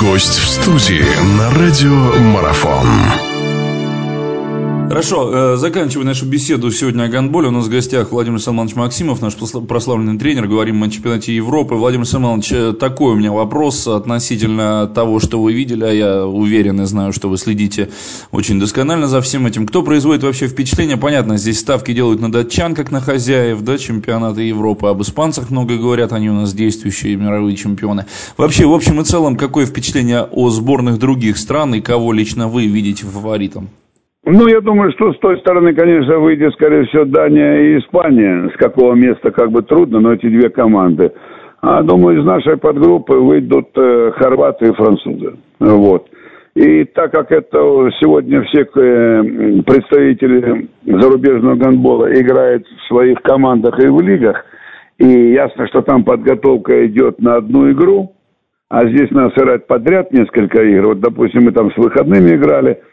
Гость 0.00 0.38
в 0.38 0.48
студии 0.48 1.06
на 1.38 1.50
радио 1.50 2.12
Марафон. 2.18 3.37
Хорошо, 4.88 5.30
э, 5.30 5.56
заканчивая 5.58 6.06
нашу 6.06 6.24
беседу 6.24 6.70
сегодня 6.70 7.02
о 7.02 7.08
гандболе. 7.08 7.48
У 7.48 7.50
нас 7.50 7.66
в 7.66 7.70
гостях 7.70 8.10
Владимир 8.10 8.40
Салманович 8.40 8.74
Максимов, 8.74 9.20
наш 9.20 9.34
прославленный 9.36 10.18
тренер. 10.18 10.46
Говорим 10.46 10.82
о 10.82 10.88
чемпионате 10.88 11.36
Европы. 11.36 11.74
Владимир 11.74 12.06
Салманович, 12.06 12.52
э, 12.52 12.72
такой 12.72 13.12
у 13.12 13.16
меня 13.16 13.30
вопрос 13.30 13.86
относительно 13.86 14.86
того, 14.86 15.20
что 15.20 15.42
вы 15.42 15.52
видели. 15.52 15.84
А 15.84 15.90
я 15.90 16.26
уверен 16.26 16.80
и 16.80 16.86
знаю, 16.86 17.12
что 17.12 17.28
вы 17.28 17.36
следите 17.36 17.90
очень 18.32 18.58
досконально 18.58 19.08
за 19.08 19.20
всем 19.20 19.46
этим. 19.46 19.66
Кто 19.66 19.82
производит 19.82 20.22
вообще 20.22 20.48
впечатление? 20.48 20.96
Понятно, 20.96 21.36
здесь 21.36 21.60
ставки 21.60 21.92
делают 21.92 22.22
на 22.22 22.32
датчан, 22.32 22.74
как 22.74 22.90
на 22.90 23.02
хозяев, 23.02 23.60
да, 23.60 23.76
чемпионата 23.76 24.40
Европы. 24.40 24.86
Об 24.86 25.02
испанцах 25.02 25.50
много 25.50 25.76
говорят, 25.76 26.14
они 26.14 26.30
у 26.30 26.34
нас 26.34 26.54
действующие 26.54 27.14
мировые 27.16 27.56
чемпионы. 27.56 28.06
Вообще, 28.38 28.64
в 28.64 28.72
общем 28.72 28.98
и 29.02 29.04
целом, 29.04 29.36
какое 29.36 29.66
впечатление 29.66 30.22
о 30.22 30.48
сборных 30.48 30.98
других 30.98 31.36
стран 31.36 31.74
и 31.74 31.82
кого 31.82 32.14
лично 32.14 32.48
вы 32.48 32.66
видите 32.66 33.04
фаворитом? 33.04 33.68
Ну, 34.30 34.46
я 34.46 34.60
думаю, 34.60 34.92
что 34.92 35.14
с 35.14 35.18
той 35.20 35.38
стороны, 35.38 35.74
конечно, 35.74 36.18
выйдет, 36.18 36.52
скорее 36.52 36.84
всего, 36.84 37.06
Дания 37.06 37.60
и 37.60 37.78
Испания. 37.78 38.50
С 38.54 38.58
какого 38.58 38.92
места 38.92 39.30
как 39.30 39.50
бы 39.50 39.62
трудно, 39.62 40.00
но 40.00 40.12
эти 40.12 40.28
две 40.28 40.50
команды. 40.50 41.12
А, 41.62 41.82
думаю, 41.82 42.20
из 42.20 42.26
нашей 42.26 42.58
подгруппы 42.58 43.14
выйдут 43.14 43.68
э, 43.74 44.12
хорваты 44.16 44.66
и 44.66 44.72
французы. 44.74 45.36
Вот. 45.60 46.08
И 46.54 46.84
так 46.84 47.10
как 47.10 47.32
это 47.32 47.58
сегодня 48.00 48.42
все 48.42 48.64
э, 48.64 49.62
представители 49.62 50.68
зарубежного 50.84 51.54
гандбола 51.54 52.12
играют 52.12 52.66
в 52.66 52.88
своих 52.88 53.22
командах 53.22 53.82
и 53.82 53.86
в 53.86 53.98
лигах, 54.02 54.44
и 54.98 55.32
ясно, 55.32 55.66
что 55.68 55.80
там 55.80 56.04
подготовка 56.04 56.86
идет 56.86 57.18
на 57.18 57.36
одну 57.36 57.70
игру, 57.72 58.12
а 58.68 58.86
здесь 58.86 59.10
надо 59.10 59.32
сыграть 59.34 59.66
подряд 59.66 60.12
несколько 60.12 60.62
игр. 60.64 60.88
Вот, 60.88 61.00
допустим, 61.00 61.44
мы 61.44 61.52
там 61.52 61.72
с 61.72 61.76
выходными 61.78 62.36
играли– 62.36 62.78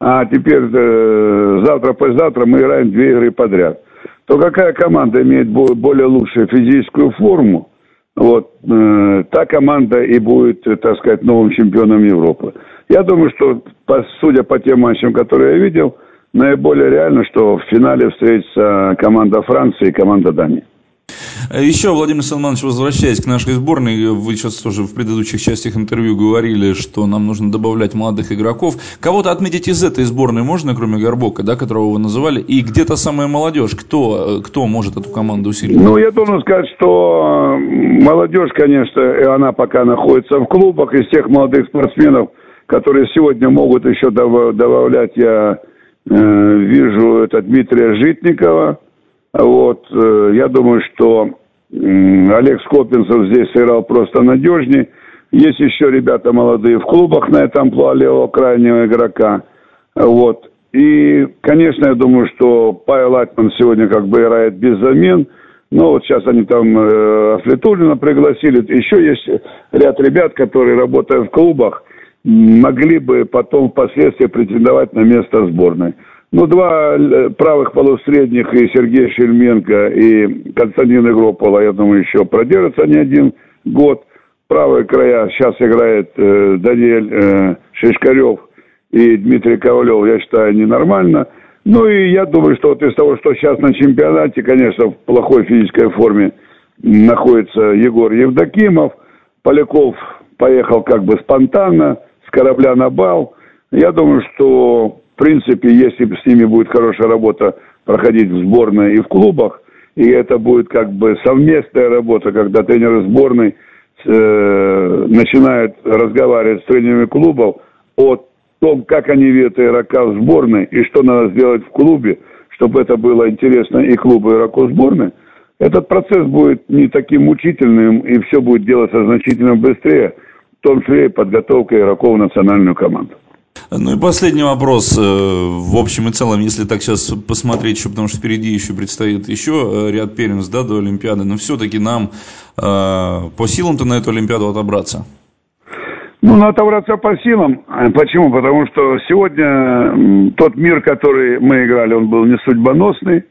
а 0.00 0.24
теперь 0.26 0.68
э, 0.72 1.62
завтра, 1.64 1.92
послезавтра 1.92 2.46
мы 2.46 2.58
играем 2.58 2.90
две 2.90 3.10
игры 3.10 3.30
подряд, 3.32 3.80
то 4.26 4.38
какая 4.38 4.72
команда 4.72 5.22
имеет 5.22 5.48
более 5.48 6.06
лучшую 6.06 6.46
физическую 6.48 7.10
форму, 7.12 7.70
вот, 8.14 8.52
э, 8.62 9.24
та 9.30 9.46
команда 9.46 10.02
и 10.02 10.18
будет, 10.18 10.62
так 10.62 10.98
сказать, 10.98 11.22
новым 11.22 11.50
чемпионом 11.50 12.04
Европы. 12.04 12.54
Я 12.88 13.02
думаю, 13.02 13.30
что, 13.36 13.62
по, 13.86 14.04
судя 14.20 14.42
по 14.44 14.58
тем 14.58 14.80
матчам, 14.80 15.12
которые 15.12 15.56
я 15.58 15.64
видел, 15.64 15.96
наиболее 16.32 16.90
реально, 16.90 17.24
что 17.24 17.58
в 17.58 17.62
финале 17.64 18.10
встретится 18.10 18.96
команда 18.98 19.42
Франции 19.42 19.88
и 19.88 19.92
команда 19.92 20.32
Дании. 20.32 20.64
Еще, 21.52 21.90
Владимир 21.90 22.22
Салманович, 22.22 22.62
возвращаясь 22.62 23.22
к 23.22 23.26
нашей 23.26 23.54
сборной, 23.54 24.08
вы 24.10 24.36
сейчас 24.36 24.56
тоже 24.56 24.82
в 24.82 24.94
предыдущих 24.94 25.40
частях 25.40 25.76
интервью 25.76 26.16
говорили, 26.16 26.72
что 26.74 27.06
нам 27.06 27.26
нужно 27.26 27.50
добавлять 27.50 27.94
молодых 27.94 28.32
игроков. 28.32 28.74
Кого-то 29.00 29.30
отметить 29.30 29.68
из 29.68 29.82
этой 29.82 30.04
сборной 30.04 30.42
можно, 30.42 30.74
кроме 30.74 30.98
Горбока, 30.98 31.42
да, 31.42 31.56
которого 31.56 31.90
вы 31.92 31.98
называли? 31.98 32.40
И 32.40 32.60
где-то 32.60 32.96
самая 32.96 33.28
молодежь, 33.28 33.74
кто, 33.74 34.40
кто 34.44 34.66
может 34.66 34.96
эту 34.96 35.10
команду 35.10 35.50
усилить? 35.50 35.76
Ну, 35.76 35.96
я 35.96 36.10
должен 36.10 36.40
сказать, 36.40 36.66
что 36.76 37.56
молодежь, 37.58 38.50
конечно, 38.54 39.34
она 39.34 39.52
пока 39.52 39.84
находится 39.84 40.38
в 40.38 40.46
клубах. 40.46 40.92
Из 40.94 41.08
тех 41.08 41.28
молодых 41.28 41.66
спортсменов, 41.68 42.30
которые 42.66 43.06
сегодня 43.14 43.48
могут 43.48 43.84
еще 43.84 44.10
добавлять, 44.10 45.12
я 45.16 45.58
э, 46.10 46.14
вижу 46.14 47.22
это 47.22 47.42
Дмитрия 47.42 47.94
Житникова, 47.94 48.78
вот, 49.34 49.86
э, 49.90 50.32
я 50.34 50.48
думаю, 50.48 50.80
что 50.92 51.30
Олег 51.70 52.60
Скопинцев 52.62 53.26
здесь 53.26 53.50
сыграл 53.52 53.82
просто 53.82 54.22
надежнее. 54.22 54.88
Есть 55.30 55.60
еще 55.60 55.90
ребята 55.90 56.32
молодые 56.32 56.78
в 56.78 56.84
клубах 56.84 57.28
на 57.28 57.44
этом 57.44 57.68
амплуа 57.68 57.94
левого 57.94 58.28
крайнего 58.28 58.86
игрока. 58.86 59.42
Вот. 59.94 60.50
И, 60.72 61.26
конечно, 61.42 61.88
я 61.88 61.94
думаю, 61.94 62.28
что 62.34 62.72
Павел 62.72 63.12
Латман 63.12 63.52
сегодня 63.58 63.88
как 63.88 64.06
бы 64.06 64.22
играет 64.22 64.54
без 64.54 64.78
замен. 64.78 65.26
Но 65.70 65.90
вот 65.90 66.04
сейчас 66.04 66.26
они 66.26 66.44
там 66.44 66.78
э, 66.78 67.38
пригласили. 67.96 68.64
Еще 68.74 69.04
есть 69.04 69.28
ряд 69.72 70.00
ребят, 70.00 70.32
которые, 70.32 70.78
работая 70.78 71.20
в 71.20 71.28
клубах, 71.28 71.82
могли 72.24 72.98
бы 72.98 73.26
потом 73.26 73.70
впоследствии 73.70 74.26
претендовать 74.26 74.94
на 74.94 75.00
место 75.00 75.46
сборной. 75.46 75.94
Ну, 76.30 76.46
два 76.46 76.96
э, 76.96 77.30
правых 77.30 77.72
полусредних, 77.72 78.52
и 78.52 78.68
Сергей 78.74 79.10
Шельменко, 79.12 79.86
и 79.88 80.52
Константин 80.52 81.08
Игропола, 81.08 81.60
я 81.60 81.72
думаю, 81.72 82.02
еще 82.02 82.26
продержатся 82.26 82.86
не 82.86 82.98
один 82.98 83.32
год. 83.64 84.04
Правые 84.46 84.84
края 84.84 85.30
сейчас 85.30 85.54
играет 85.58 86.10
э, 86.16 86.56
Даниэль 86.58 87.08
э, 87.12 87.56
Шишкарев 87.72 88.40
и 88.90 89.16
Дмитрий 89.16 89.56
Ковалев, 89.56 90.06
я 90.06 90.20
считаю, 90.20 90.54
ненормально. 90.54 91.28
Ну 91.64 91.86
и 91.86 92.10
я 92.10 92.26
думаю, 92.26 92.56
что 92.56 92.70
вот 92.70 92.82
из 92.82 92.94
того, 92.94 93.16
что 93.18 93.34
сейчас 93.34 93.58
на 93.58 93.72
чемпионате, 93.72 94.42
конечно, 94.42 94.90
в 94.90 94.96
плохой 95.06 95.44
физической 95.44 95.90
форме 95.90 96.32
находится 96.82 97.60
Егор 97.60 98.12
Евдокимов. 98.12 98.92
Поляков 99.42 99.96
поехал 100.36 100.82
как 100.82 101.04
бы 101.04 101.18
спонтанно, 101.20 101.98
с 102.26 102.30
корабля 102.30 102.74
на 102.74 102.90
бал. 102.90 103.34
Я 103.70 103.92
думаю, 103.92 104.22
что 104.34 105.00
принципе, 105.18 105.68
если 105.68 106.06
с 106.06 106.26
ними 106.26 106.44
будет 106.44 106.68
хорошая 106.68 107.08
работа 107.08 107.56
проходить 107.84 108.30
в 108.30 108.44
сборной 108.44 108.94
и 108.94 109.00
в 109.00 109.08
клубах, 109.08 109.60
и 109.96 110.08
это 110.10 110.38
будет 110.38 110.68
как 110.68 110.92
бы 110.92 111.16
совместная 111.24 111.88
работа, 111.88 112.32
когда 112.32 112.62
тренеры 112.62 113.02
сборной 113.02 113.56
э, 114.04 115.06
начинают 115.08 115.74
разговаривать 115.84 116.62
с 116.62 116.66
тренерами 116.66 117.06
клубов 117.06 117.56
о 117.96 118.24
том, 118.60 118.84
как 118.84 119.08
они 119.08 119.24
видят 119.24 119.58
игрока 119.58 120.04
в 120.04 120.14
сборной 120.22 120.64
и 120.64 120.84
что 120.84 121.02
надо 121.02 121.30
сделать 121.30 121.64
в 121.64 121.70
клубе, 121.70 122.18
чтобы 122.50 122.80
это 122.80 122.96
было 122.96 123.28
интересно 123.28 123.78
и 123.78 123.94
клубу, 123.96 124.30
и 124.30 124.34
игроку 124.34 124.68
сборной, 124.68 125.10
этот 125.58 125.88
процесс 125.88 126.24
будет 126.26 126.68
не 126.68 126.88
таким 126.88 127.24
мучительным, 127.24 128.00
и 128.00 128.20
все 128.22 128.40
будет 128.40 128.64
делаться 128.64 129.04
значительно 129.04 129.56
быстрее, 129.56 130.14
в 130.60 130.68
том 130.68 130.80
числе 130.82 131.06
и 131.06 131.08
подготовка 131.08 131.76
игроков 131.76 132.14
в 132.14 132.18
национальную 132.18 132.76
команду. 132.76 133.14
Ну 133.70 133.96
и 133.96 134.00
последний 134.00 134.42
вопрос. 134.42 134.96
Э, 134.96 135.02
в 135.02 135.76
общем 135.76 136.08
и 136.08 136.12
целом, 136.12 136.40
если 136.40 136.64
так 136.64 136.80
сейчас 136.80 137.12
посмотреть 137.28 137.76
еще, 137.78 137.90
потому 137.90 138.08
что 138.08 138.16
впереди 138.16 138.48
еще 138.48 138.72
предстоит 138.72 139.28
еще 139.28 139.52
э, 139.52 139.92
ряд 139.92 140.16
первенств 140.16 140.50
да, 140.50 140.62
до 140.62 140.78
Олимпиады, 140.78 141.24
но 141.24 141.36
все-таки 141.36 141.78
нам 141.78 142.08
э, 142.56 143.28
по 143.36 143.46
силам-то 143.46 143.84
на 143.84 143.98
эту 143.98 144.10
Олимпиаду 144.10 144.48
отобраться? 144.48 145.04
Ну, 146.22 146.36
надо 146.36 146.48
отобраться 146.48 146.96
по 146.96 147.14
силам. 147.18 147.62
Почему? 147.94 148.32
Потому 148.32 148.66
что 148.68 148.98
сегодня 149.06 150.32
тот 150.36 150.56
мир, 150.56 150.80
который 150.80 151.38
мы 151.38 151.66
играли, 151.66 151.92
он 151.92 152.08
был 152.08 152.24
не 152.24 152.38
судьбоносный. 152.38 153.24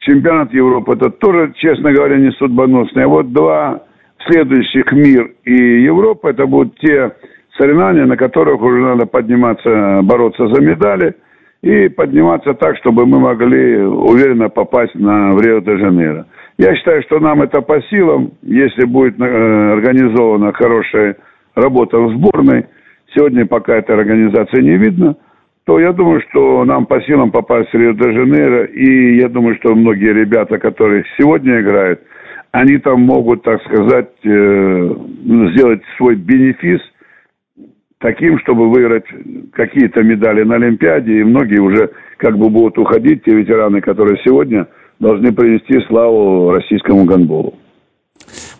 Чемпионат 0.00 0.52
Европы, 0.52 0.94
это 0.94 1.10
тоже, 1.10 1.52
честно 1.56 1.92
говоря, 1.92 2.18
не 2.18 2.32
судьбоносный. 2.32 3.04
А 3.04 3.08
вот 3.08 3.32
два 3.32 3.82
следующих 4.26 4.90
мир 4.92 5.32
и 5.44 5.82
Европа, 5.84 6.28
это 6.28 6.46
будут 6.46 6.76
те 6.80 7.12
соревнования, 7.58 8.06
на 8.06 8.16
которых 8.16 8.60
уже 8.62 8.80
надо 8.80 9.06
подниматься, 9.06 10.00
бороться 10.02 10.46
за 10.48 10.62
медали 10.62 11.14
и 11.62 11.88
подниматься 11.88 12.54
так, 12.54 12.76
чтобы 12.78 13.04
мы 13.04 13.18
могли 13.18 13.78
уверенно 13.78 14.48
попасть 14.48 14.94
на 14.94 15.32
в 15.32 15.40
Рио-де-Жанейро. 15.40 16.26
Я 16.56 16.74
считаю, 16.76 17.02
что 17.02 17.18
нам 17.18 17.42
это 17.42 17.60
по 17.60 17.80
силам, 17.82 18.32
если 18.42 18.84
будет 18.84 19.20
э, 19.20 19.72
организована 19.72 20.52
хорошая 20.52 21.16
работа 21.54 21.98
в 21.98 22.12
сборной. 22.16 22.66
Сегодня 23.14 23.46
пока 23.46 23.76
этой 23.76 23.96
организации 23.96 24.62
не 24.62 24.76
видно 24.76 25.16
то 25.64 25.78
я 25.78 25.92
думаю, 25.92 26.22
что 26.30 26.64
нам 26.64 26.86
по 26.86 26.98
силам 27.02 27.30
попасть 27.30 27.68
в 27.70 27.74
Рио-де-Жанейро. 27.74 28.64
И 28.64 29.16
я 29.18 29.28
думаю, 29.28 29.54
что 29.56 29.74
многие 29.74 30.14
ребята, 30.14 30.56
которые 30.56 31.04
сегодня 31.18 31.60
играют, 31.60 32.00
они 32.52 32.78
там 32.78 33.02
могут, 33.02 33.42
так 33.42 33.60
сказать, 33.64 34.08
э, 34.24 34.94
сделать 35.52 35.82
свой 35.98 36.14
бенефис– 36.14 36.80
таким, 38.00 38.38
чтобы 38.40 38.70
выиграть 38.70 39.04
какие-то 39.52 40.02
медали 40.02 40.42
на 40.44 40.56
Олимпиаде, 40.56 41.20
и 41.20 41.24
многие 41.24 41.60
уже 41.60 41.90
как 42.16 42.36
бы 42.38 42.48
будут 42.48 42.78
уходить, 42.78 43.24
те 43.24 43.32
ветераны, 43.34 43.80
которые 43.80 44.18
сегодня 44.24 44.66
должны 45.00 45.32
принести 45.32 45.80
славу 45.86 46.50
российскому 46.50 47.04
гандболу. 47.04 47.54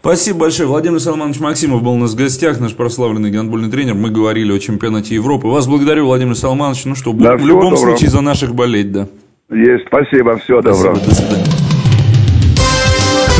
Спасибо 0.00 0.40
большое. 0.40 0.68
Владимир 0.68 1.00
Салманович 1.00 1.40
Максимов 1.40 1.82
был 1.82 1.92
у 1.92 1.98
нас 1.98 2.14
в 2.14 2.16
гостях, 2.16 2.60
наш 2.60 2.76
прославленный 2.76 3.30
гандбольный 3.30 3.70
тренер. 3.70 3.94
Мы 3.94 4.10
говорили 4.10 4.52
о 4.52 4.58
чемпионате 4.58 5.16
Европы. 5.16 5.48
Вас 5.48 5.66
благодарю, 5.66 6.06
Владимир 6.06 6.36
Салманович. 6.36 6.84
Ну 6.84 6.94
что, 6.94 7.12
да, 7.12 7.36
в 7.36 7.44
любом 7.44 7.70
доброго. 7.70 7.76
случае 7.76 8.10
за 8.10 8.20
наших 8.20 8.54
болеть, 8.54 8.92
да. 8.92 9.08
Есть, 9.50 9.86
спасибо, 9.86 10.36
всего 10.38 10.62
спасибо, 10.62 10.92
доброго. 10.92 11.06
До 11.06 11.14
свидания. 11.14 11.65